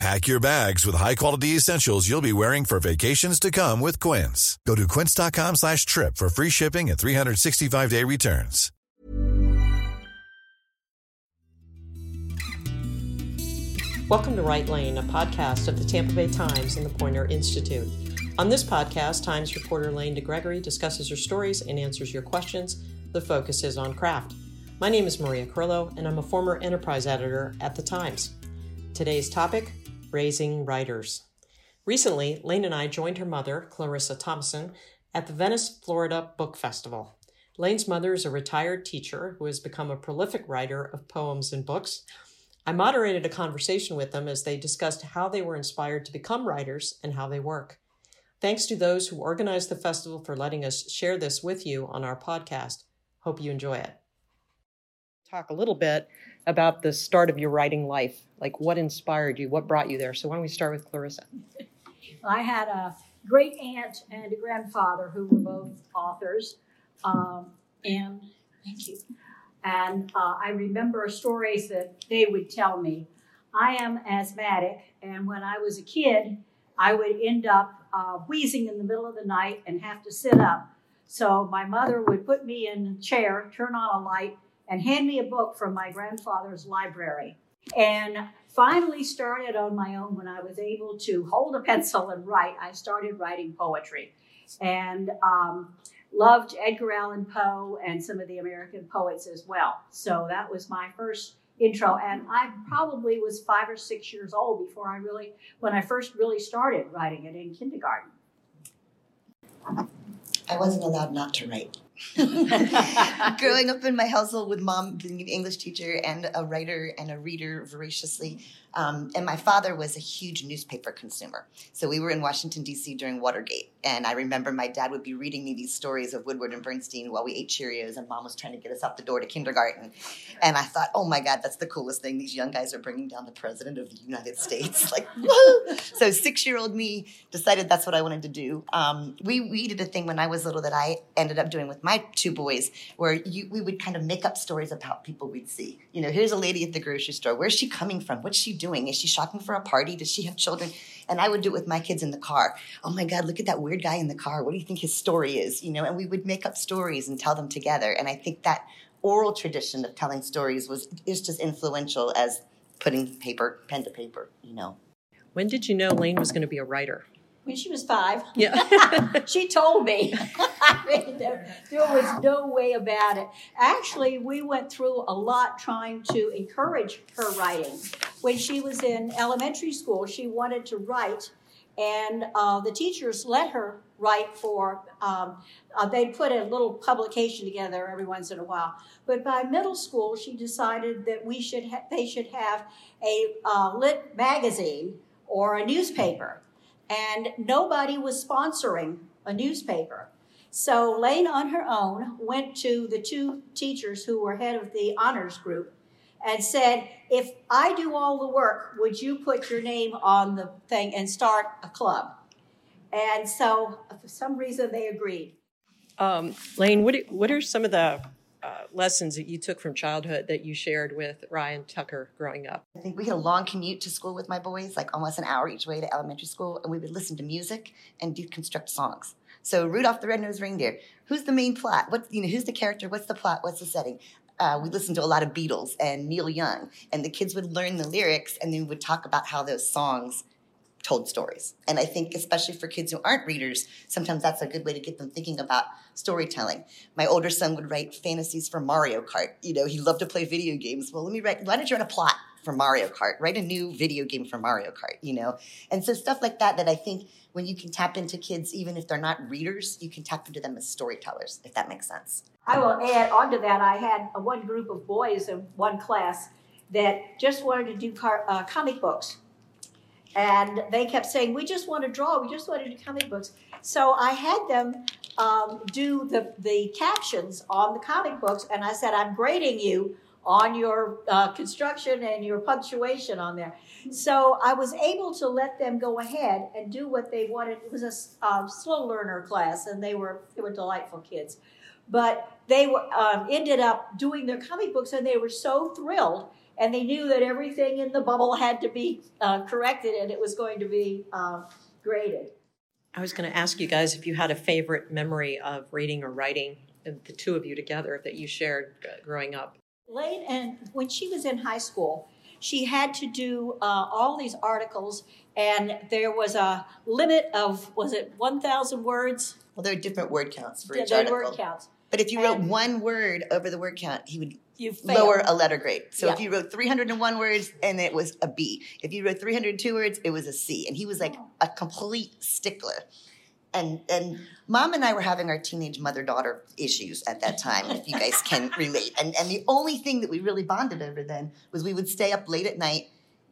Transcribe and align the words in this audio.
Pack 0.00 0.26
your 0.26 0.40
bags 0.40 0.84
with 0.84 0.96
high-quality 0.96 1.48
essentials 1.50 2.08
you'll 2.08 2.20
be 2.20 2.32
wearing 2.32 2.64
for 2.64 2.80
vacations 2.80 3.38
to 3.40 3.50
come 3.50 3.80
with 3.80 4.00
Quince. 4.00 4.58
Go 4.66 4.74
to 4.74 4.88
quince.com 4.88 5.56
slash 5.56 5.86
trip 5.86 6.16
for 6.16 6.28
free 6.28 6.50
shipping 6.50 6.90
and 6.90 6.98
365-day 6.98 8.02
returns. 8.04 8.70
Welcome 14.08 14.36
to 14.36 14.42
WriteLane, 14.42 14.98
a 14.98 15.02
podcast 15.02 15.68
of 15.68 15.78
the 15.78 15.84
Tampa 15.84 16.12
Bay 16.12 16.28
Times 16.28 16.76
and 16.76 16.84
the 16.84 16.90
Poynter 16.90 17.24
Institute. 17.26 17.88
On 18.38 18.48
this 18.48 18.62
podcast, 18.64 19.24
Times 19.24 19.54
reporter 19.54 19.90
Lane 19.90 20.14
DeGregory 20.14 20.60
discusses 20.60 21.08
her 21.08 21.16
stories 21.16 21.62
and 21.62 21.78
answers 21.78 22.12
your 22.12 22.22
questions. 22.22 22.84
The 23.12 23.20
focus 23.20 23.64
is 23.64 23.78
on 23.78 23.94
craft. 23.94 24.34
My 24.80 24.88
name 24.90 25.06
is 25.06 25.20
Maria 25.20 25.46
Carrillo, 25.46 25.90
and 25.96 26.06
I'm 26.06 26.18
a 26.18 26.22
former 26.22 26.58
enterprise 26.58 27.06
editor 27.06 27.54
at 27.60 27.74
the 27.76 27.82
Times. 27.82 28.34
Today's 28.92 29.30
topic 29.30 29.72
raising 30.14 30.64
writers. 30.64 31.24
Recently, 31.84 32.40
Lane 32.44 32.64
and 32.64 32.74
I 32.74 32.86
joined 32.86 33.18
her 33.18 33.26
mother, 33.26 33.66
Clarissa 33.68 34.14
Thompson, 34.14 34.72
at 35.12 35.26
the 35.26 35.32
Venice, 35.32 35.80
Florida 35.84 36.30
Book 36.38 36.56
Festival. 36.56 37.18
Lane's 37.58 37.88
mother 37.88 38.14
is 38.14 38.24
a 38.24 38.30
retired 38.30 38.84
teacher 38.84 39.34
who 39.38 39.46
has 39.46 39.58
become 39.58 39.90
a 39.90 39.96
prolific 39.96 40.44
writer 40.46 40.84
of 40.84 41.08
poems 41.08 41.52
and 41.52 41.66
books. 41.66 42.04
I 42.64 42.72
moderated 42.72 43.26
a 43.26 43.28
conversation 43.28 43.96
with 43.96 44.12
them 44.12 44.28
as 44.28 44.44
they 44.44 44.56
discussed 44.56 45.02
how 45.02 45.28
they 45.28 45.42
were 45.42 45.56
inspired 45.56 46.04
to 46.06 46.12
become 46.12 46.46
writers 46.46 46.98
and 47.02 47.14
how 47.14 47.28
they 47.28 47.40
work. 47.40 47.80
Thanks 48.40 48.66
to 48.66 48.76
those 48.76 49.08
who 49.08 49.16
organized 49.16 49.68
the 49.68 49.76
festival 49.76 50.20
for 50.20 50.36
letting 50.36 50.64
us 50.64 50.90
share 50.90 51.18
this 51.18 51.42
with 51.42 51.66
you 51.66 51.88
on 51.88 52.04
our 52.04 52.18
podcast. 52.18 52.84
Hope 53.20 53.42
you 53.42 53.50
enjoy 53.50 53.78
it. 53.78 53.96
Talk 55.28 55.50
a 55.50 55.54
little 55.54 55.74
bit 55.74 56.08
about 56.46 56.82
the 56.82 56.92
start 56.92 57.30
of 57.30 57.38
your 57.38 57.50
writing 57.50 57.86
life. 57.86 58.20
Like 58.40 58.60
what 58.60 58.78
inspired 58.78 59.38
you? 59.38 59.48
What 59.48 59.66
brought 59.66 59.90
you 59.90 59.98
there? 59.98 60.14
So 60.14 60.28
why 60.28 60.36
don't 60.36 60.42
we 60.42 60.48
start 60.48 60.72
with 60.72 60.90
Clarissa? 60.90 61.24
I 62.24 62.42
had 62.42 62.68
a 62.68 62.94
great 63.28 63.54
aunt 63.58 64.04
and 64.10 64.32
a 64.32 64.36
grandfather 64.36 65.10
who 65.12 65.26
were 65.26 65.38
both 65.38 65.72
authors. 65.94 66.56
Um, 67.04 67.52
and 67.84 68.20
thank 68.64 68.86
you. 68.88 68.98
And 69.62 70.12
uh, 70.14 70.34
I 70.44 70.50
remember 70.50 71.08
stories 71.08 71.68
that 71.68 72.04
they 72.10 72.26
would 72.28 72.50
tell 72.50 72.80
me. 72.80 73.08
I 73.54 73.76
am 73.76 74.00
asthmatic, 74.08 74.80
and 75.00 75.26
when 75.28 75.42
I 75.44 75.58
was 75.58 75.78
a 75.78 75.82
kid, 75.82 76.38
I 76.76 76.92
would 76.92 77.16
end 77.22 77.46
up 77.46 77.72
uh, 77.92 78.18
wheezing 78.26 78.66
in 78.66 78.78
the 78.78 78.84
middle 78.84 79.06
of 79.06 79.14
the 79.14 79.24
night 79.24 79.62
and 79.66 79.80
have 79.80 80.02
to 80.02 80.12
sit 80.12 80.40
up. 80.40 80.68
So 81.06 81.46
my 81.50 81.64
mother 81.64 82.02
would 82.02 82.26
put 82.26 82.44
me 82.44 82.68
in 82.68 82.96
a 82.98 83.02
chair, 83.02 83.50
turn 83.54 83.74
on 83.74 84.02
a 84.02 84.04
light, 84.04 84.36
and 84.68 84.82
hand 84.82 85.06
me 85.06 85.18
a 85.18 85.24
book 85.24 85.56
from 85.58 85.74
my 85.74 85.90
grandfather's 85.90 86.66
library. 86.66 87.36
And 87.76 88.28
finally 88.48 89.02
started 89.02 89.56
on 89.56 89.74
my 89.74 89.96
own 89.96 90.14
when 90.14 90.28
I 90.28 90.40
was 90.40 90.58
able 90.58 90.96
to 90.98 91.26
hold 91.26 91.56
a 91.56 91.60
pencil 91.60 92.10
and 92.10 92.26
write. 92.26 92.54
I 92.60 92.72
started 92.72 93.18
writing 93.18 93.52
poetry 93.52 94.14
and 94.60 95.10
um, 95.22 95.74
loved 96.12 96.54
Edgar 96.64 96.92
Allan 96.92 97.24
Poe 97.24 97.78
and 97.84 98.02
some 98.02 98.20
of 98.20 98.28
the 98.28 98.38
American 98.38 98.84
poets 98.84 99.26
as 99.26 99.44
well. 99.46 99.80
So 99.90 100.26
that 100.28 100.50
was 100.50 100.70
my 100.70 100.90
first 100.96 101.36
intro. 101.58 101.98
And 102.02 102.22
I 102.28 102.50
probably 102.68 103.18
was 103.18 103.40
five 103.40 103.68
or 103.68 103.76
six 103.76 104.12
years 104.12 104.32
old 104.34 104.66
before 104.66 104.88
I 104.88 104.96
really, 104.98 105.32
when 105.60 105.72
I 105.72 105.80
first 105.80 106.14
really 106.14 106.38
started 106.38 106.86
writing 106.92 107.24
it 107.24 107.34
in 107.34 107.54
kindergarten. 107.54 108.10
I 110.48 110.58
wasn't 110.58 110.84
allowed 110.84 111.12
not 111.12 111.32
to 111.34 111.48
write. 111.48 111.78
Growing 112.16 113.70
up 113.70 113.84
in 113.84 113.94
my 113.94 114.06
household 114.06 114.48
with 114.48 114.60
mom 114.60 114.96
being 114.96 115.20
an 115.20 115.28
English 115.28 115.58
teacher 115.58 116.00
and 116.04 116.30
a 116.34 116.44
writer 116.44 116.92
and 116.98 117.10
a 117.10 117.18
reader 117.18 117.64
voraciously, 117.64 118.44
um, 118.74 119.10
and 119.14 119.24
my 119.24 119.36
father 119.36 119.74
was 119.74 119.96
a 119.96 120.00
huge 120.00 120.44
newspaper 120.44 120.92
consumer. 120.92 121.46
So 121.72 121.88
we 121.88 122.00
were 122.00 122.10
in 122.10 122.20
Washington, 122.20 122.62
D.C. 122.62 122.94
during 122.94 123.20
Watergate. 123.20 123.70
And 123.84 124.06
I 124.06 124.12
remember 124.12 124.50
my 124.50 124.66
dad 124.66 124.90
would 124.90 125.02
be 125.02 125.14
reading 125.14 125.44
me 125.44 125.54
these 125.54 125.74
stories 125.74 126.14
of 126.14 126.24
Woodward 126.24 126.54
and 126.54 126.62
Bernstein 126.62 127.12
while 127.12 127.24
we 127.24 127.34
ate 127.34 127.48
Cheerios, 127.48 127.96
and 127.96 128.08
mom 128.08 128.24
was 128.24 128.34
trying 128.34 128.54
to 128.54 128.58
get 128.58 128.72
us 128.72 128.82
out 128.82 128.96
the 128.96 129.02
door 129.02 129.20
to 129.20 129.26
kindergarten. 129.26 129.92
And 130.42 130.56
I 130.56 130.62
thought, 130.62 130.88
oh 130.94 131.04
my 131.04 131.20
God, 131.20 131.40
that's 131.42 131.56
the 131.56 131.66
coolest 131.66 132.00
thing. 132.00 132.18
These 132.18 132.34
young 132.34 132.50
guys 132.50 132.72
are 132.72 132.78
bringing 132.78 133.08
down 133.08 133.26
the 133.26 133.32
president 133.32 133.78
of 133.78 133.90
the 133.90 133.96
United 133.96 134.38
States. 134.38 134.84
Like, 134.94 135.08
woo! 135.16 135.76
So 135.94 136.10
six 136.12 136.46
year 136.46 136.56
old 136.56 136.74
me 136.74 137.06
decided 137.32 137.68
that's 137.68 137.84
what 137.84 137.96
I 137.96 138.02
wanted 138.02 138.22
to 138.22 138.28
do. 138.28 138.64
Um, 138.72 139.16
we, 139.22 139.40
we 139.40 139.66
did 139.66 139.80
a 139.80 139.84
thing 139.84 140.06
when 140.06 140.20
I 140.20 140.28
was 140.28 140.44
little 140.44 140.62
that 140.62 140.72
I 140.72 140.98
ended 141.16 141.38
up 141.38 141.50
doing 141.50 141.66
with 141.66 141.82
my 141.82 142.04
two 142.14 142.30
boys 142.30 142.70
where 142.96 143.14
you, 143.14 143.48
we 143.50 143.60
would 143.60 143.80
kind 143.80 143.96
of 143.96 144.04
make 144.04 144.24
up 144.24 144.36
stories 144.36 144.70
about 144.70 145.02
people 145.02 145.28
we'd 145.28 145.48
see. 145.48 145.80
You 145.92 146.02
know, 146.02 146.10
here's 146.10 146.30
a 146.30 146.36
lady 146.36 146.62
at 146.62 146.72
the 146.72 146.80
grocery 146.80 147.14
store. 147.14 147.34
Where's 147.34 147.54
she 147.54 147.68
coming 147.68 148.00
from? 148.00 148.22
What's 148.22 148.38
she 148.38 148.52
doing? 148.52 148.63
Is 148.72 148.96
she 148.96 149.06
shopping 149.06 149.40
for 149.40 149.54
a 149.54 149.60
party? 149.60 149.96
Does 149.96 150.10
she 150.10 150.22
have 150.22 150.36
children? 150.36 150.70
And 151.08 151.20
I 151.20 151.28
would 151.28 151.42
do 151.42 151.50
it 151.50 151.52
with 151.52 151.66
my 151.66 151.80
kids 151.80 152.02
in 152.02 152.10
the 152.10 152.18
car. 152.18 152.56
Oh 152.82 152.90
my 152.90 153.04
God, 153.04 153.26
look 153.26 153.40
at 153.40 153.46
that 153.46 153.60
weird 153.60 153.82
guy 153.82 153.96
in 153.96 154.08
the 154.08 154.14
car. 154.14 154.42
What 154.42 154.52
do 154.52 154.58
you 154.58 154.64
think 154.64 154.78
his 154.78 154.94
story 154.94 155.38
is? 155.38 155.62
You 155.62 155.72
know, 155.72 155.84
and 155.84 155.96
we 155.96 156.06
would 156.06 156.24
make 156.24 156.46
up 156.46 156.56
stories 156.56 157.08
and 157.08 157.20
tell 157.20 157.34
them 157.34 157.48
together. 157.48 157.92
And 157.92 158.08
I 158.08 158.14
think 158.14 158.42
that 158.42 158.66
oral 159.02 159.32
tradition 159.32 159.84
of 159.84 159.94
telling 159.94 160.22
stories 160.22 160.68
was 160.68 160.88
is 161.04 161.20
just 161.20 161.40
influential 161.40 162.12
as 162.16 162.40
putting 162.80 163.06
paper, 163.16 163.60
pen 163.68 163.84
to 163.84 163.90
paper, 163.90 164.30
you 164.42 164.54
know. 164.54 164.76
When 165.34 165.46
did 165.46 165.68
you 165.68 165.74
know 165.74 165.88
Lane 165.88 166.16
was 166.16 166.32
going 166.32 166.42
to 166.42 166.48
be 166.48 166.58
a 166.58 166.64
writer? 166.64 167.04
When 167.44 167.56
she 167.56 167.70
was 167.70 167.82
five, 167.84 168.22
Yeah. 168.34 169.24
she 169.26 169.48
told 169.48 169.84
me. 169.84 170.14
I 170.38 170.82
mean, 170.88 171.18
there, 171.18 171.46
there 171.70 171.80
was 171.80 172.22
no 172.22 172.46
way 172.46 172.72
about 172.72 173.18
it. 173.18 173.28
Actually, 173.58 174.16
we 174.18 174.40
went 174.40 174.72
through 174.72 175.04
a 175.06 175.12
lot 175.14 175.58
trying 175.58 176.02
to 176.04 176.30
encourage 176.30 177.02
her 177.16 177.30
writing. 177.32 177.78
When 178.22 178.38
she 178.38 178.62
was 178.62 178.82
in 178.82 179.12
elementary 179.18 179.72
school, 179.72 180.06
she 180.06 180.26
wanted 180.26 180.64
to 180.66 180.78
write, 180.78 181.32
and 181.76 182.24
uh, 182.34 182.60
the 182.60 182.72
teachers 182.72 183.26
let 183.26 183.50
her 183.50 183.76
write 183.98 184.34
for. 184.38 184.80
Um, 185.02 185.36
uh, 185.76 185.86
they 185.86 186.06
put 186.06 186.32
a 186.32 186.44
little 186.44 186.72
publication 186.72 187.44
together 187.46 187.88
every 187.88 188.06
once 188.06 188.30
in 188.30 188.38
a 188.38 188.44
while. 188.44 188.74
But 189.04 189.22
by 189.22 189.42
middle 189.42 189.74
school, 189.74 190.16
she 190.16 190.34
decided 190.34 191.04
that 191.04 191.26
we 191.26 191.42
should 191.42 191.66
ha- 191.66 191.82
they 191.90 192.06
should 192.06 192.28
have 192.28 192.64
a 193.04 193.34
uh, 193.44 193.76
lit 193.76 194.16
magazine 194.16 194.94
or 195.26 195.58
a 195.58 195.66
newspaper 195.66 196.40
and 196.90 197.28
nobody 197.38 197.98
was 197.98 198.24
sponsoring 198.24 198.98
a 199.24 199.32
newspaper. 199.32 200.08
So 200.50 200.96
Lane, 200.98 201.26
on 201.26 201.48
her 201.48 201.64
own, 201.68 202.16
went 202.18 202.56
to 202.58 202.86
the 202.86 203.00
two 203.00 203.42
teachers 203.54 204.04
who 204.04 204.22
were 204.22 204.36
head 204.36 204.60
of 204.60 204.72
the 204.72 204.94
honors 204.96 205.36
group 205.38 205.74
and 206.24 206.42
said, 206.42 206.88
If 207.10 207.32
I 207.50 207.74
do 207.74 207.96
all 207.96 208.18
the 208.18 208.28
work, 208.28 208.76
would 208.78 209.00
you 209.00 209.16
put 209.16 209.50
your 209.50 209.60
name 209.60 209.94
on 209.94 210.36
the 210.36 210.50
thing 210.68 210.94
and 210.94 211.10
start 211.10 211.46
a 211.62 211.68
club? 211.68 212.12
And 212.92 213.28
so, 213.28 213.80
for 214.00 214.08
some 214.08 214.38
reason, 214.38 214.70
they 214.70 214.86
agreed. 214.86 215.34
Um, 215.98 216.34
Lane, 216.56 216.84
what, 216.84 216.94
what 217.08 217.30
are 217.30 217.40
some 217.40 217.64
of 217.64 217.72
the 217.72 218.02
uh, 218.44 218.64
lessons 218.72 219.16
that 219.16 219.26
you 219.26 219.38
took 219.38 219.58
from 219.58 219.72
childhood 219.72 220.26
that 220.28 220.44
you 220.44 220.54
shared 220.54 220.94
with 220.94 221.24
Ryan 221.30 221.64
Tucker 221.64 222.10
growing 222.18 222.46
up? 222.46 222.66
I 222.76 222.80
think 222.80 222.96
we 222.96 223.06
had 223.06 223.14
a 223.14 223.16
long 223.16 223.46
commute 223.46 223.80
to 223.82 223.90
school 223.90 224.14
with 224.14 224.28
my 224.28 224.38
boys, 224.38 224.76
like 224.76 224.94
almost 224.94 225.18
an 225.18 225.24
hour 225.24 225.48
each 225.48 225.66
way 225.66 225.80
to 225.80 225.92
elementary 225.94 226.26
school, 226.26 226.60
and 226.62 226.70
we 226.70 226.78
would 226.78 226.90
listen 226.90 227.16
to 227.16 227.22
music 227.22 227.72
and 228.00 228.14
deconstruct 228.14 228.68
songs. 228.68 229.14
So 229.42 229.66
Rudolph 229.66 230.00
the 230.00 230.08
Red-Nosed 230.08 230.42
Reindeer, 230.42 230.78
who's 231.06 231.24
the 231.24 231.32
main 231.32 231.54
plot? 231.54 231.90
What 231.90 232.06
you 232.10 232.20
know, 232.20 232.28
who's 232.28 232.44
the 232.44 232.52
character? 232.52 232.88
What's 232.88 233.06
the 233.06 233.14
plot? 233.14 233.38
What's 233.42 233.60
the 233.60 233.66
setting? 233.66 233.98
Uh, 234.38 234.60
we 234.62 234.68
listened 234.68 234.96
to 234.96 235.02
a 235.02 235.06
lot 235.06 235.22
of 235.22 235.32
Beatles 235.32 235.76
and 235.80 236.08
Neil 236.08 236.28
Young, 236.28 236.70
and 236.92 237.04
the 237.04 237.10
kids 237.10 237.34
would 237.34 237.52
learn 237.52 237.76
the 237.76 237.88
lyrics 237.88 238.36
and 238.42 238.52
then 238.52 238.66
would 238.66 238.80
talk 238.80 239.06
about 239.06 239.28
how 239.28 239.42
those 239.42 239.70
songs 239.70 240.24
told 240.84 241.08
stories. 241.08 241.54
And 241.66 241.78
I 241.78 241.86
think, 241.86 242.14
especially 242.14 242.54
for 242.54 242.68
kids 242.68 242.92
who 242.92 243.00
aren't 243.02 243.26
readers, 243.26 243.66
sometimes 243.88 244.22
that's 244.22 244.42
a 244.42 244.46
good 244.46 244.64
way 244.64 244.74
to 244.74 244.80
get 244.80 244.98
them 244.98 245.10
thinking 245.10 245.40
about 245.40 245.64
storytelling. 245.94 246.64
My 246.94 247.06
older 247.06 247.30
son 247.30 247.56
would 247.56 247.70
write 247.70 247.94
fantasies 247.94 248.48
for 248.48 248.60
Mario 248.60 249.00
Kart. 249.00 249.32
You 249.42 249.54
know, 249.54 249.66
he 249.66 249.80
loved 249.80 250.00
to 250.00 250.06
play 250.06 250.24
video 250.24 250.56
games. 250.56 250.92
Well, 250.92 251.02
let 251.02 251.12
me 251.12 251.20
write, 251.20 251.42
why 251.44 251.56
don't 251.56 251.68
you 251.68 251.76
write 251.76 251.84
a 251.90 251.92
plot 251.92 252.14
for 252.44 252.52
Mario 252.52 252.88
Kart? 252.88 253.14
Write 253.18 253.38
a 253.38 253.42
new 253.42 253.74
video 253.74 254.04
game 254.04 254.26
for 254.26 254.38
Mario 254.38 254.70
Kart, 254.70 254.98
you 255.00 255.14
know? 255.14 255.38
And 255.70 255.82
so 255.82 255.94
stuff 255.94 256.18
like 256.20 256.38
that, 256.38 256.58
that 256.58 256.68
I 256.68 256.74
think 256.74 257.08
when 257.32 257.46
you 257.46 257.56
can 257.56 257.70
tap 257.70 257.96
into 257.96 258.18
kids, 258.18 258.54
even 258.54 258.76
if 258.76 258.86
they're 258.86 258.98
not 258.98 259.28
readers, 259.28 259.78
you 259.80 259.88
can 259.88 260.04
tap 260.04 260.28
into 260.28 260.40
them 260.40 260.56
as 260.58 260.68
storytellers, 260.68 261.40
if 261.44 261.54
that 261.54 261.68
makes 261.68 261.88
sense. 261.88 262.24
I 262.46 262.58
will 262.58 262.72
add 262.72 263.10
on 263.10 263.30
to 263.30 263.38
that, 263.38 263.62
I 263.62 263.76
had 263.76 264.10
one 264.22 264.44
group 264.44 264.68
of 264.68 264.86
boys 264.86 265.30
in 265.30 265.46
one 265.56 265.78
class 265.78 266.28
that 266.70 267.18
just 267.18 267.44
wanted 267.44 267.66
to 267.68 267.74
do 267.74 267.92
car, 267.92 268.24
uh, 268.28 268.44
comic 268.44 268.82
books. 268.82 269.16
And 270.16 270.62
they 270.70 270.86
kept 270.86 271.06
saying, 271.06 271.34
We 271.34 271.44
just 271.44 271.68
want 271.68 271.84
to 271.84 271.90
draw, 271.90 272.20
we 272.20 272.28
just 272.28 272.48
want 272.48 272.64
to 272.64 272.70
do 272.70 272.76
comic 272.82 273.10
books. 273.10 273.32
So 273.62 273.92
I 273.92 274.10
had 274.10 274.46
them 274.48 274.84
um, 275.18 275.62
do 275.72 276.06
the, 276.08 276.34
the 276.38 276.74
captions 276.78 277.44
on 277.48 277.74
the 277.74 277.80
comic 277.80 278.20
books, 278.20 278.46
and 278.52 278.62
I 278.64 278.72
said, 278.72 278.94
I'm 278.94 279.14
grading 279.14 279.60
you 279.60 279.96
on 280.26 280.54
your 280.54 280.98
uh, 281.08 281.28
construction 281.32 282.02
and 282.02 282.24
your 282.24 282.38
punctuation 282.38 283.18
on 283.18 283.36
there. 283.36 283.54
So 283.90 284.38
I 284.42 284.54
was 284.54 284.72
able 284.74 285.14
to 285.14 285.28
let 285.28 285.58
them 285.58 285.78
go 285.78 285.98
ahead 286.00 286.48
and 286.56 286.72
do 286.72 286.88
what 286.88 287.10
they 287.10 287.26
wanted. 287.26 287.58
It 287.64 287.72
was 287.72 287.82
a 287.82 288.26
um, 288.26 288.48
slow 288.48 288.86
learner 288.86 289.22
class, 289.22 289.66
and 289.66 289.82
they 289.82 289.94
were 289.94 290.22
they 290.34 290.42
were 290.42 290.52
delightful 290.52 291.00
kids. 291.00 291.38
But 291.90 292.30
they 292.48 292.66
were 292.66 292.90
um, 292.94 293.28
ended 293.30 293.60
up 293.60 293.98
doing 293.98 294.24
their 294.26 294.40
comic 294.40 294.72
books, 294.72 294.92
and 294.92 295.06
they 295.06 295.18
were 295.18 295.28
so 295.28 295.74
thrilled. 295.74 296.28
And 296.58 296.72
they 296.72 296.84
knew 296.84 297.08
that 297.08 297.22
everything 297.22 297.78
in 297.78 297.92
the 297.92 298.00
bubble 298.00 298.34
had 298.34 298.60
to 298.60 298.68
be 298.68 299.02
uh, 299.20 299.44
corrected, 299.44 299.94
and 299.94 300.10
it 300.10 300.20
was 300.20 300.34
going 300.34 300.60
to 300.60 300.66
be 300.66 301.04
um, 301.12 301.46
graded. 301.82 302.30
I 302.94 303.00
was 303.00 303.12
going 303.12 303.28
to 303.28 303.36
ask 303.36 303.58
you 303.58 303.66
guys 303.66 303.94
if 303.96 304.06
you 304.06 304.14
had 304.14 304.30
a 304.30 304.36
favorite 304.36 304.92
memory 304.92 305.40
of 305.40 305.66
reading 305.72 306.04
or 306.04 306.10
writing, 306.10 306.56
the 306.84 307.12
two 307.12 307.34
of 307.34 307.44
you 307.44 307.56
together 307.56 308.00
that 308.04 308.14
you 308.14 308.26
shared 308.26 308.74
growing 309.04 309.34
up. 309.34 309.56
Late 309.88 310.24
and 310.28 310.58
when 310.72 310.88
she 310.88 311.08
was 311.08 311.24
in 311.24 311.38
high 311.38 311.58
school, 311.58 312.08
she 312.40 312.66
had 312.66 312.94
to 312.94 313.10
do 313.10 313.56
uh, 313.60 313.64
all 313.90 314.16
these 314.16 314.36
articles, 314.42 315.04
and 315.36 315.78
there 315.90 316.10
was 316.10 316.34
a 316.34 316.66
limit 316.86 317.30
of 317.34 317.74
was 317.76 317.92
it 317.92 318.12
one 318.16 318.40
thousand 318.40 318.84
words? 318.84 319.36
Well, 319.54 319.64
there 319.64 319.72
are 319.72 319.76
different 319.76 320.10
word 320.10 320.30
counts 320.30 320.64
for 320.64 320.76
each 320.76 320.90
yeah, 320.90 320.98
article. 320.98 321.18
word 321.18 321.36
counts. 321.36 321.68
But 321.90 322.00
if 322.00 322.12
you 322.12 322.22
wrote 322.22 322.40
and 322.40 322.50
one 322.50 322.80
word 322.80 323.24
over 323.30 323.50
the 323.50 323.58
word 323.58 323.76
count, 323.76 324.02
he 324.08 324.18
would 324.18 324.36
you 324.56 324.74
lower 324.84 325.22
a 325.24 325.34
letter 325.34 325.56
grade. 325.56 325.82
So 325.90 326.06
yeah. 326.06 326.12
if 326.12 326.20
you 326.20 326.30
wrote 326.30 326.52
301 326.52 327.18
words 327.18 327.52
and 327.62 327.80
it 327.80 327.92
was 327.92 328.16
a 328.22 328.28
B. 328.28 328.62
If 328.82 328.92
you 328.92 329.04
wrote 329.04 329.20
302 329.20 329.74
words, 329.74 330.00
it 330.04 330.10
was 330.10 330.26
a 330.26 330.32
C. 330.32 330.66
And 330.68 330.76
he 330.76 330.86
was 330.86 331.00
like 331.00 331.16
oh. 331.18 331.26
a 331.40 331.48
complete 331.48 332.22
stickler 332.22 332.84
and 333.54 333.80
and 333.88 334.18
mom 334.48 334.74
and 334.74 334.84
I 334.84 334.92
were 334.92 335.00
having 335.00 335.30
our 335.30 335.38
teenage 335.38 335.78
mother 335.78 336.02
daughter 336.02 336.42
issues 336.58 337.02
at 337.06 337.20
that 337.20 337.38
time, 337.38 337.70
if 337.70 337.88
you 337.88 337.98
guys 337.98 338.20
can 338.20 338.50
relate. 338.58 338.92
And 339.00 339.14
and 339.16 339.30
the 339.30 339.44
only 339.48 339.78
thing 339.78 340.00
that 340.02 340.10
we 340.10 340.20
really 340.20 340.42
bonded 340.42 340.82
over 340.82 341.02
then 341.02 341.32
was 341.52 341.64
we 341.64 341.72
would 341.72 341.88
stay 341.88 342.12
up 342.12 342.28
late 342.28 342.46
at 342.46 342.58
night 342.58 342.88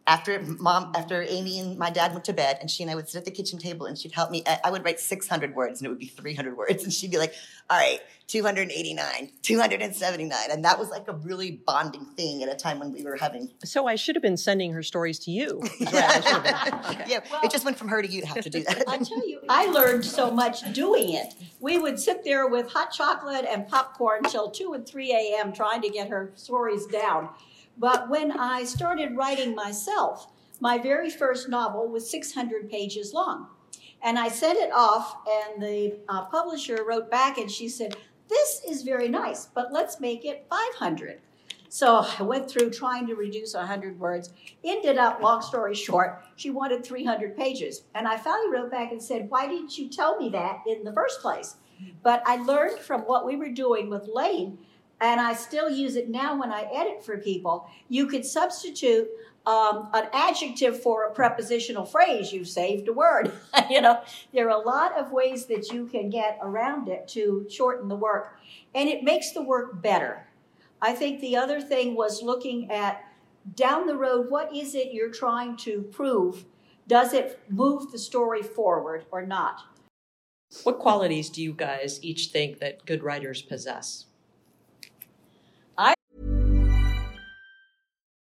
after 0.06 0.40
mom 0.40 0.92
after 0.96 1.22
Amy 1.22 1.60
and 1.60 1.78
my 1.78 1.90
dad 1.90 2.12
went 2.12 2.24
to 2.24 2.32
bed, 2.32 2.58
and 2.60 2.70
she 2.70 2.82
and 2.82 2.90
I 2.90 2.94
would 2.94 3.08
sit 3.08 3.18
at 3.18 3.24
the 3.24 3.30
kitchen 3.30 3.58
table, 3.58 3.86
and 3.86 3.96
she'd 3.96 4.12
help 4.12 4.30
me. 4.30 4.42
I 4.64 4.70
would 4.70 4.84
write 4.84 4.98
600 4.98 5.54
words, 5.54 5.80
and 5.80 5.86
it 5.86 5.90
would 5.90 5.98
be 5.98 6.06
300 6.06 6.56
words, 6.56 6.82
and 6.84 6.92
she'd 6.92 7.10
be 7.10 7.18
like, 7.18 7.34
"All 7.70 7.78
right, 7.78 8.00
289, 8.26 9.30
279," 9.42 10.50
and 10.50 10.64
that 10.64 10.78
was 10.78 10.90
like 10.90 11.06
a 11.08 11.12
really 11.12 11.52
bonding 11.52 12.06
thing 12.16 12.42
at 12.42 12.48
a 12.48 12.54
time 12.54 12.80
when 12.80 12.92
we 12.92 13.04
were 13.04 13.16
having. 13.16 13.50
So 13.64 13.86
I 13.86 13.94
should 13.94 14.16
have 14.16 14.22
been 14.22 14.36
sending 14.36 14.72
her 14.72 14.82
stories 14.82 15.18
to 15.20 15.30
you. 15.30 15.62
yeah, 15.78 16.80
okay. 16.90 17.04
yeah 17.06 17.20
well, 17.30 17.42
it 17.44 17.50
just 17.50 17.64
went 17.64 17.78
from 17.78 17.88
her 17.88 18.02
to 18.02 18.08
you 18.08 18.22
to 18.22 18.26
have 18.26 18.42
to 18.42 18.50
do 18.50 18.64
that. 18.64 18.84
I 18.88 18.98
tell 18.98 19.28
you, 19.28 19.40
I 19.48 19.66
learned 19.66 20.04
so 20.04 20.30
much 20.30 20.72
doing 20.72 21.12
it. 21.12 21.34
We 21.60 21.78
would 21.78 21.98
sit 21.98 22.24
there 22.24 22.48
with 22.48 22.70
hot 22.70 22.92
chocolate 22.92 23.46
and 23.48 23.68
popcorn 23.68 24.24
till 24.24 24.50
two 24.50 24.72
and 24.72 24.84
three 24.86 25.12
a.m. 25.12 25.52
trying 25.52 25.80
to 25.82 25.88
get 25.88 26.08
her 26.08 26.32
stories 26.34 26.86
down 26.86 27.28
but 27.76 28.08
when 28.08 28.32
I 28.32 28.64
started 28.64 29.16
writing 29.16 29.54
myself, 29.54 30.32
my 30.60 30.78
very 30.78 31.10
first 31.10 31.48
novel 31.48 31.88
was 31.88 32.08
600 32.10 32.70
pages 32.70 33.12
long. 33.12 33.48
And 34.02 34.18
I 34.18 34.28
sent 34.28 34.58
it 34.58 34.72
off, 34.72 35.16
and 35.28 35.62
the 35.62 35.98
uh, 36.08 36.24
publisher 36.26 36.84
wrote 36.84 37.10
back 37.10 37.38
and 37.38 37.50
she 37.50 37.68
said, 37.68 37.96
This 38.28 38.62
is 38.68 38.82
very 38.82 39.08
nice, 39.08 39.46
but 39.46 39.72
let's 39.72 40.00
make 40.00 40.24
it 40.24 40.46
500. 40.50 41.20
So 41.68 42.04
I 42.18 42.22
went 42.22 42.50
through 42.50 42.70
trying 42.70 43.06
to 43.06 43.14
reduce 43.14 43.54
100 43.54 43.98
words. 43.98 44.30
Ended 44.62 44.98
up, 44.98 45.22
long 45.22 45.40
story 45.40 45.74
short, 45.74 46.22
she 46.36 46.50
wanted 46.50 46.84
300 46.84 47.36
pages. 47.36 47.84
And 47.94 48.06
I 48.06 48.18
finally 48.18 48.50
wrote 48.52 48.70
back 48.70 48.92
and 48.92 49.02
said, 49.02 49.30
Why 49.30 49.46
didn't 49.46 49.78
you 49.78 49.88
tell 49.88 50.18
me 50.18 50.28
that 50.30 50.58
in 50.66 50.84
the 50.84 50.92
first 50.92 51.20
place? 51.20 51.56
But 52.02 52.22
I 52.26 52.36
learned 52.36 52.78
from 52.78 53.02
what 53.02 53.24
we 53.24 53.36
were 53.36 53.48
doing 53.48 53.88
with 53.88 54.08
Lane 54.12 54.58
and 55.02 55.20
I 55.20 55.34
still 55.34 55.68
use 55.68 55.96
it 55.96 56.08
now 56.08 56.38
when 56.38 56.52
I 56.52 56.68
edit 56.72 57.04
for 57.04 57.18
people. 57.18 57.68
You 57.88 58.06
could 58.06 58.24
substitute 58.24 59.08
um, 59.44 59.88
an 59.92 60.06
adjective 60.12 60.80
for 60.80 61.04
a 61.04 61.10
prepositional 61.10 61.84
phrase. 61.84 62.32
You've 62.32 62.48
saved 62.48 62.86
a 62.86 62.92
word. 62.92 63.32
you 63.70 63.80
know, 63.80 64.00
there 64.32 64.46
are 64.46 64.62
a 64.62 64.64
lot 64.64 64.96
of 64.96 65.10
ways 65.10 65.46
that 65.46 65.72
you 65.72 65.86
can 65.86 66.08
get 66.08 66.38
around 66.40 66.88
it 66.88 67.08
to 67.08 67.44
shorten 67.50 67.88
the 67.88 67.96
work, 67.96 68.38
and 68.76 68.88
it 68.88 69.02
makes 69.02 69.32
the 69.32 69.42
work 69.42 69.82
better. 69.82 70.28
I 70.80 70.92
think 70.92 71.20
the 71.20 71.36
other 71.36 71.60
thing 71.60 71.96
was 71.96 72.22
looking 72.22 72.70
at 72.70 73.04
down 73.56 73.88
the 73.88 73.96
road 73.96 74.30
what 74.30 74.54
is 74.54 74.76
it 74.76 74.92
you're 74.92 75.10
trying 75.10 75.56
to 75.58 75.82
prove? 75.82 76.44
Does 76.86 77.12
it 77.12 77.40
move 77.48 77.90
the 77.90 77.98
story 77.98 78.42
forward 78.42 79.04
or 79.10 79.26
not? 79.26 79.62
What 80.62 80.78
qualities 80.78 81.28
do 81.28 81.42
you 81.42 81.54
guys 81.54 81.98
each 82.02 82.28
think 82.28 82.60
that 82.60 82.86
good 82.86 83.02
writers 83.02 83.42
possess? 83.42 84.06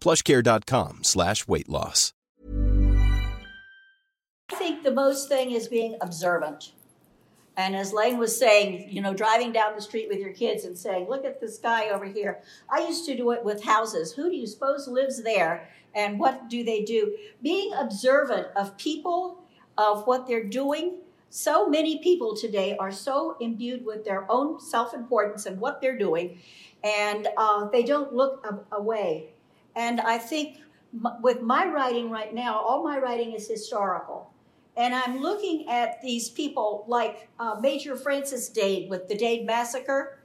plushcare.com 0.00 1.04
slash 1.04 1.46
weight 1.46 1.68
loss. 1.68 2.12
I 4.50 4.56
think 4.56 4.82
the 4.82 4.90
most 4.90 5.28
thing 5.28 5.52
is 5.52 5.68
being 5.68 5.96
observant. 6.00 6.72
And 7.56 7.76
as 7.76 7.92
Lane 7.92 8.18
was 8.18 8.36
saying, 8.36 8.88
you 8.88 9.02
know, 9.02 9.12
driving 9.12 9.52
down 9.52 9.74
the 9.74 9.82
street 9.82 10.08
with 10.08 10.18
your 10.18 10.32
kids 10.32 10.64
and 10.64 10.76
saying, 10.76 11.08
look 11.08 11.24
at 11.24 11.40
this 11.40 11.58
guy 11.58 11.90
over 11.90 12.06
here. 12.06 12.40
I 12.70 12.86
used 12.86 13.04
to 13.06 13.16
do 13.16 13.32
it 13.32 13.44
with 13.44 13.62
houses. 13.62 14.12
Who 14.12 14.30
do 14.30 14.36
you 14.36 14.46
suppose 14.46 14.88
lives 14.88 15.22
there? 15.22 15.68
And 15.94 16.18
what 16.18 16.48
do 16.48 16.64
they 16.64 16.82
do? 16.82 17.16
Being 17.42 17.72
observant 17.74 18.48
of 18.56 18.76
people, 18.78 19.44
of 19.76 20.06
what 20.06 20.26
they're 20.26 20.44
doing. 20.44 20.98
So 21.28 21.68
many 21.68 21.98
people 21.98 22.36
today 22.36 22.76
are 22.78 22.90
so 22.90 23.36
imbued 23.40 23.84
with 23.84 24.04
their 24.04 24.30
own 24.30 24.58
self 24.60 24.94
importance 24.94 25.46
and 25.46 25.60
what 25.60 25.80
they're 25.80 25.98
doing, 25.98 26.40
and 26.82 27.28
uh, 27.36 27.68
they 27.68 27.82
don't 27.82 28.12
look 28.12 28.44
away. 28.72 29.34
And 29.76 30.00
I 30.00 30.18
think 30.18 30.58
with 31.22 31.42
my 31.42 31.66
writing 31.66 32.10
right 32.10 32.34
now, 32.34 32.58
all 32.60 32.82
my 32.82 32.98
writing 32.98 33.32
is 33.32 33.48
historical. 33.48 34.32
And 34.76 34.94
I'm 34.94 35.20
looking 35.20 35.68
at 35.68 36.00
these 36.02 36.30
people 36.30 36.84
like 36.88 37.28
uh, 37.38 37.56
Major 37.60 37.96
Francis 37.96 38.48
Dade 38.48 38.88
with 38.88 39.08
the 39.08 39.16
Dade 39.16 39.46
Massacre. 39.46 40.18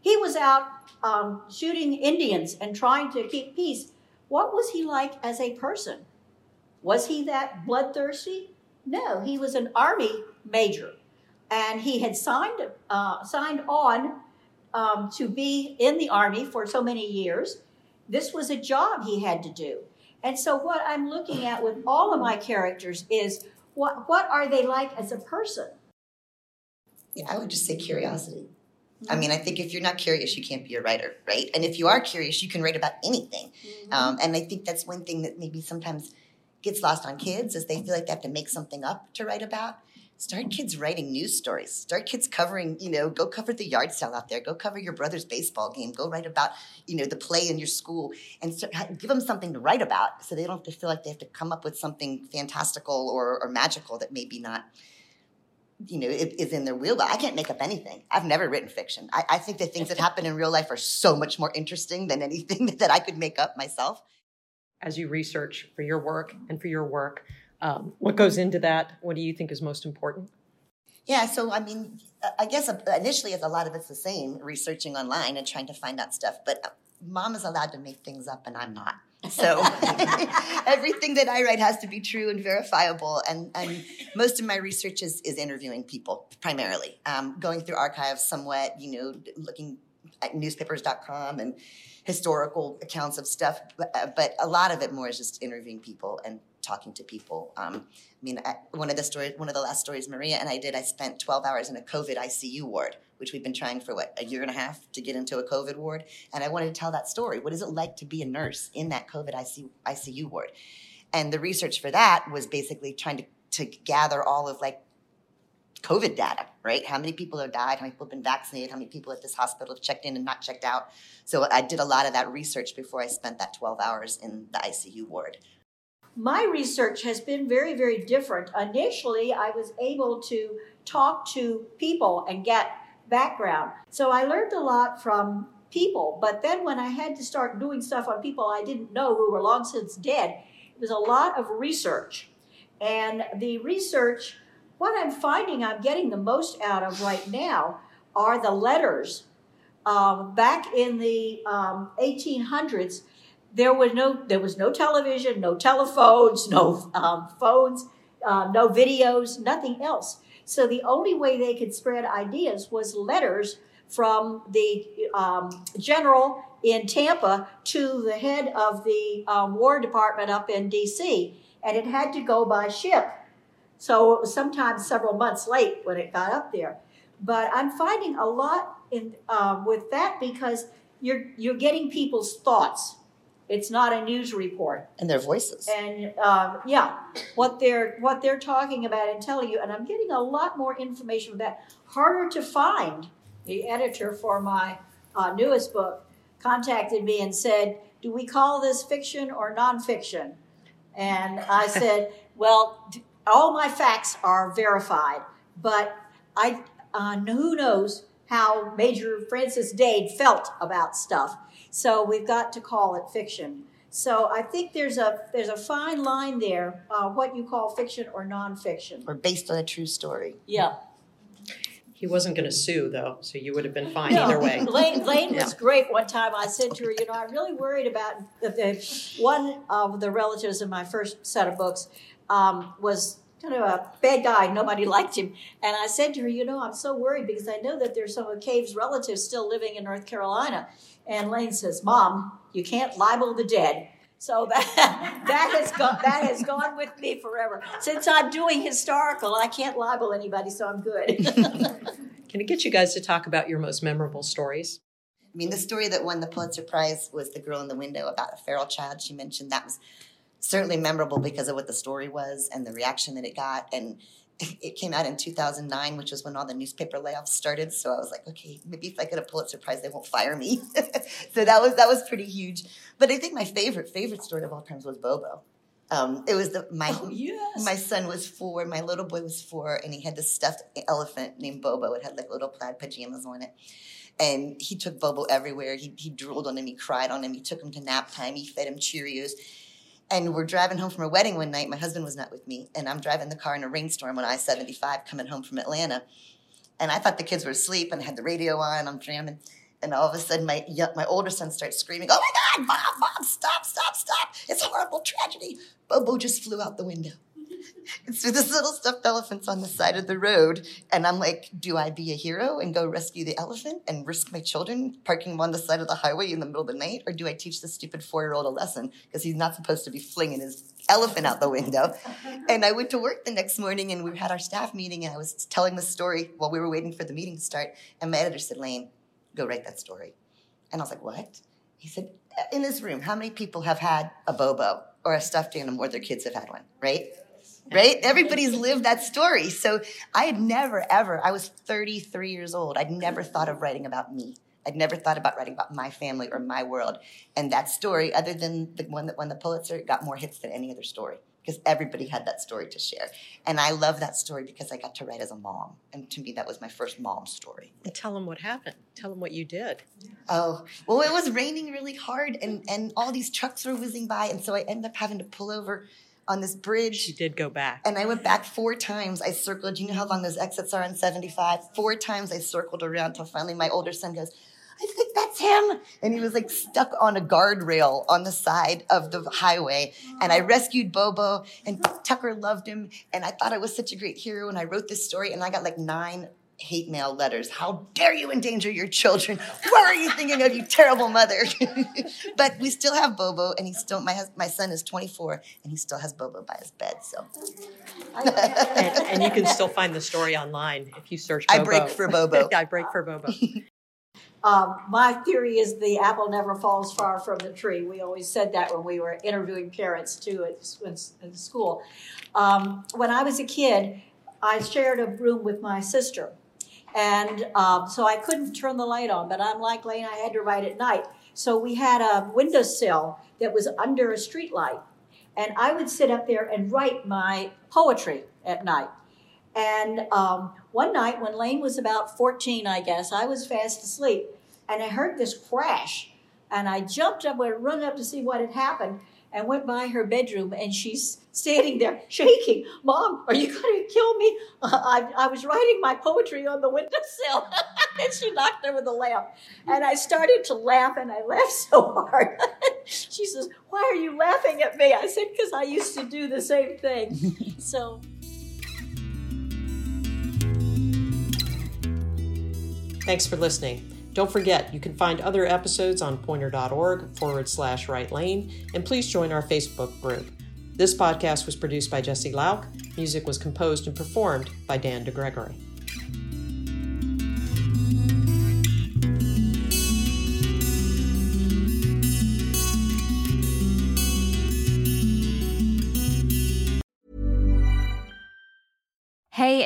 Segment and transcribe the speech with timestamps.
[0.00, 0.64] He was out
[1.02, 3.92] um, shooting Indians and trying to keep peace.
[4.28, 6.00] What was he like as a person?
[6.82, 8.50] Was he that bloodthirsty?
[8.84, 10.92] No, he was an army major,
[11.50, 14.20] and he had signed uh, signed on
[14.72, 17.58] um, to be in the army for so many years.
[18.08, 19.80] This was a job he had to do.
[20.22, 24.48] And so, what I'm looking at with all of my characters is what, what are
[24.48, 25.68] they like as a person?
[27.14, 28.48] Yeah, I would just say curiosity.
[29.08, 31.48] I mean, I think if you're not curious, you can't be a writer, right?
[31.54, 33.52] And if you are curious, you can write about anything.
[33.64, 33.92] Mm-hmm.
[33.92, 36.12] Um, and I think that's one thing that maybe sometimes
[36.62, 39.24] gets lost on kids is they feel like they have to make something up to
[39.24, 39.78] write about
[40.18, 41.72] start kids writing news stories.
[41.72, 44.40] Start kids covering you know go cover the yard sale out there.
[44.40, 45.92] Go cover your brother's baseball game.
[45.92, 46.50] Go write about
[46.86, 50.24] you know the play in your school and start, give them something to write about
[50.24, 53.08] so they don't have to feel like they have to come up with something fantastical
[53.08, 54.64] or, or magical that maybe not
[55.86, 58.02] you know is in their wheel i can't make up anything.
[58.10, 59.08] I've never written fiction.
[59.12, 62.08] I, I think the things that happen in real life are so much more interesting
[62.08, 64.02] than anything that i could make up myself.
[64.80, 67.24] As you research for your work and for your work
[67.60, 68.92] um, what goes into that?
[69.00, 70.30] What do you think is most important?
[71.06, 72.00] Yeah, so I mean,
[72.38, 75.74] I guess initially it's a lot of it's the same, researching online and trying to
[75.74, 76.38] find out stuff.
[76.44, 76.68] But uh,
[77.06, 78.94] mom is allowed to make things up, and I'm not.
[79.30, 79.60] So
[80.66, 83.20] everything that I write has to be true and verifiable.
[83.28, 83.84] And, and
[84.14, 88.92] most of my research is, is interviewing people primarily, um, going through archives somewhat, you
[88.92, 89.78] know, looking
[90.22, 91.54] at newspapers.com and
[92.04, 93.60] historical accounts of stuff.
[93.76, 97.04] But, uh, but a lot of it more is just interviewing people and talking to
[97.04, 97.52] people.
[97.56, 100.48] Um, I mean, I, one of the stories, one of the last stories Maria and
[100.48, 103.80] I did, I spent 12 hours in a COVID ICU ward, which we've been trying
[103.80, 106.48] for what a year and a half to get into a COVID ward, and I
[106.48, 107.38] wanted to tell that story.
[107.38, 110.52] What is it like to be a nurse in that COVID ICU, ICU ward?
[111.12, 114.80] And the research for that was basically trying to to gather all of like
[115.82, 116.84] COVID data, right?
[116.84, 117.78] How many people have died?
[117.78, 118.70] How many people have been vaccinated?
[118.70, 120.88] How many people at this hospital have checked in and not checked out?
[121.24, 124.48] So I did a lot of that research before I spent that 12 hours in
[124.52, 125.38] the ICU ward
[126.18, 128.50] my research has been very, very different.
[128.60, 132.72] Initially, I was able to talk to people and get
[133.08, 133.70] background.
[133.88, 136.18] So I learned a lot from people.
[136.20, 139.30] But then when I had to start doing stuff on people I didn't know who
[139.30, 140.42] were long since dead,
[140.74, 142.30] it was a lot of research.
[142.80, 144.38] And the research,
[144.78, 147.78] what I'm finding I'm getting the most out of right now
[148.16, 149.24] are the letters.
[149.86, 153.02] Um, back in the um, 1800s,
[153.52, 157.86] there was no there was no television, no telephones, no um, phones,
[158.26, 160.20] uh, no videos, nothing else.
[160.44, 166.86] So the only way they could spread ideas was letters from the um, general in
[166.86, 171.38] Tampa to the head of the um, War Department up in D.C.
[171.62, 173.10] and it had to go by ship.
[173.78, 176.78] So it was sometimes several months late when it got up there.
[177.20, 180.66] But I'm finding a lot in uh, with that because
[181.00, 182.96] you're you're getting people's thoughts
[183.48, 184.88] it's not a news report.
[184.98, 185.68] And their voices.
[185.74, 186.98] And um, yeah,
[187.34, 190.78] what they're what they're talking about and telling you, and I'm getting a lot more
[190.78, 191.60] information that.
[191.86, 193.08] Harder to find.
[193.46, 194.76] The editor for my
[195.16, 196.04] uh, newest book
[196.38, 200.34] contacted me and said, "Do we call this fiction or nonfiction?"
[200.94, 202.92] And I said, "Well,
[203.26, 205.22] all my facts are verified,
[205.60, 205.96] but
[206.36, 206.62] I
[206.92, 211.38] uh, who knows how Major Francis Dade felt about stuff."
[211.70, 213.64] So we've got to call it fiction.
[213.90, 218.06] So I think there's a there's a fine line there, uh, what you call fiction
[218.12, 220.34] or nonfiction, or based on a true story.
[220.46, 220.74] Yeah.
[221.94, 224.24] He wasn't going to sue though, so you would have been fine no.
[224.24, 224.60] either way.
[224.70, 225.42] Lane, Lane yeah.
[225.42, 225.90] was great.
[225.90, 229.62] One time I said to her, you know, I'm really worried about the, the one
[229.68, 231.88] of the relatives in my first set of books
[232.30, 234.46] um, was kind of a bad guy.
[234.52, 235.34] Nobody liked him.
[235.62, 238.14] And I said to her, You know, I'm so worried because I know that there's
[238.14, 240.68] some of Cave's relatives still living in North Carolina.
[241.06, 243.88] And Lane says, Mom, you can't libel the dead.
[244.18, 247.62] So that that has gone that has gone with me forever.
[247.80, 251.18] Since I'm doing historical, I can't libel anybody, so I'm good.
[252.28, 254.80] Can I get you guys to talk about your most memorable stories?
[255.22, 258.08] I mean, the story that won the Pulitzer Prize was The Girl in the Window
[258.08, 259.00] about a feral child.
[259.00, 259.78] She mentioned that was
[260.40, 263.68] certainly memorable because of what the story was and the reaction that it got.
[263.72, 264.00] And
[264.40, 267.72] it came out in 2009, which was when all the newspaper layoffs started.
[267.72, 270.36] So I was like, okay, maybe if I get a Pulitzer Prize, they won't fire
[270.36, 270.60] me.
[271.32, 272.64] so that was that was pretty huge.
[272.98, 275.42] But I think my favorite favorite story of all times was Bobo.
[275.90, 277.64] Um, it was the my oh, yes.
[277.64, 281.38] my son was four, my little boy was four, and he had this stuffed elephant
[281.38, 281.94] named Bobo.
[281.94, 283.54] It had like little plaid pajamas on it.
[284.20, 285.76] And he took Bobo everywhere.
[285.76, 286.66] He, he drooled on him.
[286.66, 287.34] He cried on him.
[287.34, 288.34] He took him to nap time.
[288.34, 289.30] He fed him Cheerios
[290.10, 291.68] and we're driving home from a wedding one night.
[291.68, 294.24] My husband was not with me, and I'm driving the car in a rainstorm on
[294.24, 296.02] I 75 coming home from Atlanta.
[296.80, 299.40] And I thought the kids were asleep and I had the radio on, I'm jamming.
[299.82, 300.64] And all of a sudden, my,
[300.96, 304.34] my older son starts screaming, Oh my God, mom, mom, stop, stop, stop.
[304.48, 305.56] It's a horrible tragedy.
[305.88, 307.12] Bobo just flew out the window.
[308.12, 310.66] So this little stuffed elephant's on the side of the road.
[310.90, 314.32] And I'm like, do I be a hero and go rescue the elephant and risk
[314.32, 316.74] my children parking them on the side of the highway in the middle of the
[316.74, 317.02] night?
[317.06, 318.92] Or do I teach the stupid four year old a lesson?
[319.06, 321.94] Because he's not supposed to be flinging his elephant out the window.
[322.48, 325.14] and I went to work the next morning and we had our staff meeting and
[325.14, 327.74] I was telling the story while we were waiting for the meeting to start.
[328.00, 328.88] And my editor said, Lane,
[329.34, 330.14] go write that story.
[330.72, 331.40] And I was like, what?
[331.76, 332.10] He said,
[332.52, 335.88] in this room, how many people have had a bobo or a stuffed animal or
[335.88, 337.06] their kids have had one, right?
[337.72, 337.96] Right?
[338.02, 339.50] Everybody's lived that story.
[339.50, 339.80] So
[340.14, 342.78] I had never, ever, I was 33 years old.
[342.78, 344.34] I'd never thought of writing about me.
[344.66, 346.98] I'd never thought about writing about my family or my world.
[347.36, 350.50] And that story, other than the one that won the Pulitzer, got more hits than
[350.50, 353.08] any other story because everybody had that story to share.
[353.46, 355.76] And I love that story because I got to write as a mom.
[355.94, 357.72] And to me, that was my first mom story.
[357.86, 358.76] And tell them what happened.
[358.94, 359.82] Tell them what you did.
[360.28, 364.26] Oh, well, it was raining really hard and, and all these trucks were whizzing by.
[364.26, 365.86] And so I ended up having to pull over
[366.28, 366.96] on this bridge.
[366.96, 367.82] She did go back.
[367.84, 369.20] And I went back four times.
[369.22, 369.78] I circled.
[369.78, 371.74] You know how long those exits are on 75?
[371.74, 374.30] Four times I circled around till finally my older son goes,
[374.80, 375.80] I think that's him.
[376.02, 379.92] And he was like stuck on a guardrail on the side of the highway.
[380.20, 382.90] And I rescued Bobo, and Tucker loved him.
[383.12, 384.48] And I thought I was such a great hero.
[384.48, 387.50] And I wrote this story, and I got like nine hate mail letters.
[387.50, 389.38] How dare you endanger your children?
[389.68, 391.44] What are you thinking of, you terrible mother?
[392.36, 395.70] but we still have Bobo, and he still my hus- my son is 24, and
[395.70, 396.96] he still has Bobo by his bed.
[397.02, 397.24] So
[398.16, 401.44] and, and you can still find the story online if you search.
[401.48, 402.48] I brake for Bobo.
[402.54, 403.32] I brake for Bobo.
[404.44, 407.82] Um, my theory is the apple never falls far from the tree.
[407.82, 411.82] We always said that when we were interviewing parents too at, at school.
[412.34, 414.00] Um, when I was a kid,
[414.40, 416.30] I shared a room with my sister,
[416.98, 419.28] and um, so I couldn't turn the light on.
[419.28, 421.06] But unlike Lane, I had to write at night.
[421.32, 424.80] So we had a windowsill that was under a street light,
[425.36, 428.88] and I would sit up there and write my poetry at night.
[429.54, 434.26] And um, one night, when Lane was about 14, I guess, I was fast asleep,
[434.68, 436.10] and I heard this crash.
[436.50, 439.00] And I jumped up, went run up to see what had happened,
[439.32, 442.64] and went by her bedroom, and she's standing there shaking.
[442.82, 444.38] Mom, are you going to kill me?
[444.62, 447.48] Uh, I, I was writing my poetry on the windowsill,
[448.00, 449.28] and she knocked over the lamp.
[449.66, 452.38] And I started to laugh, and I laughed so hard.
[452.84, 456.28] she says, "Why are you laughing at me?" I said, "Because I used to do
[456.28, 458.00] the same thing." so.
[463.04, 463.97] Thanks for listening.
[464.18, 469.06] Don't forget, you can find other episodes on poynter.org forward slash right lane, and please
[469.06, 470.26] join our Facebook group.
[470.74, 472.66] This podcast was produced by Jesse Lauk.
[472.96, 475.67] Music was composed and performed by Dan DeGregory.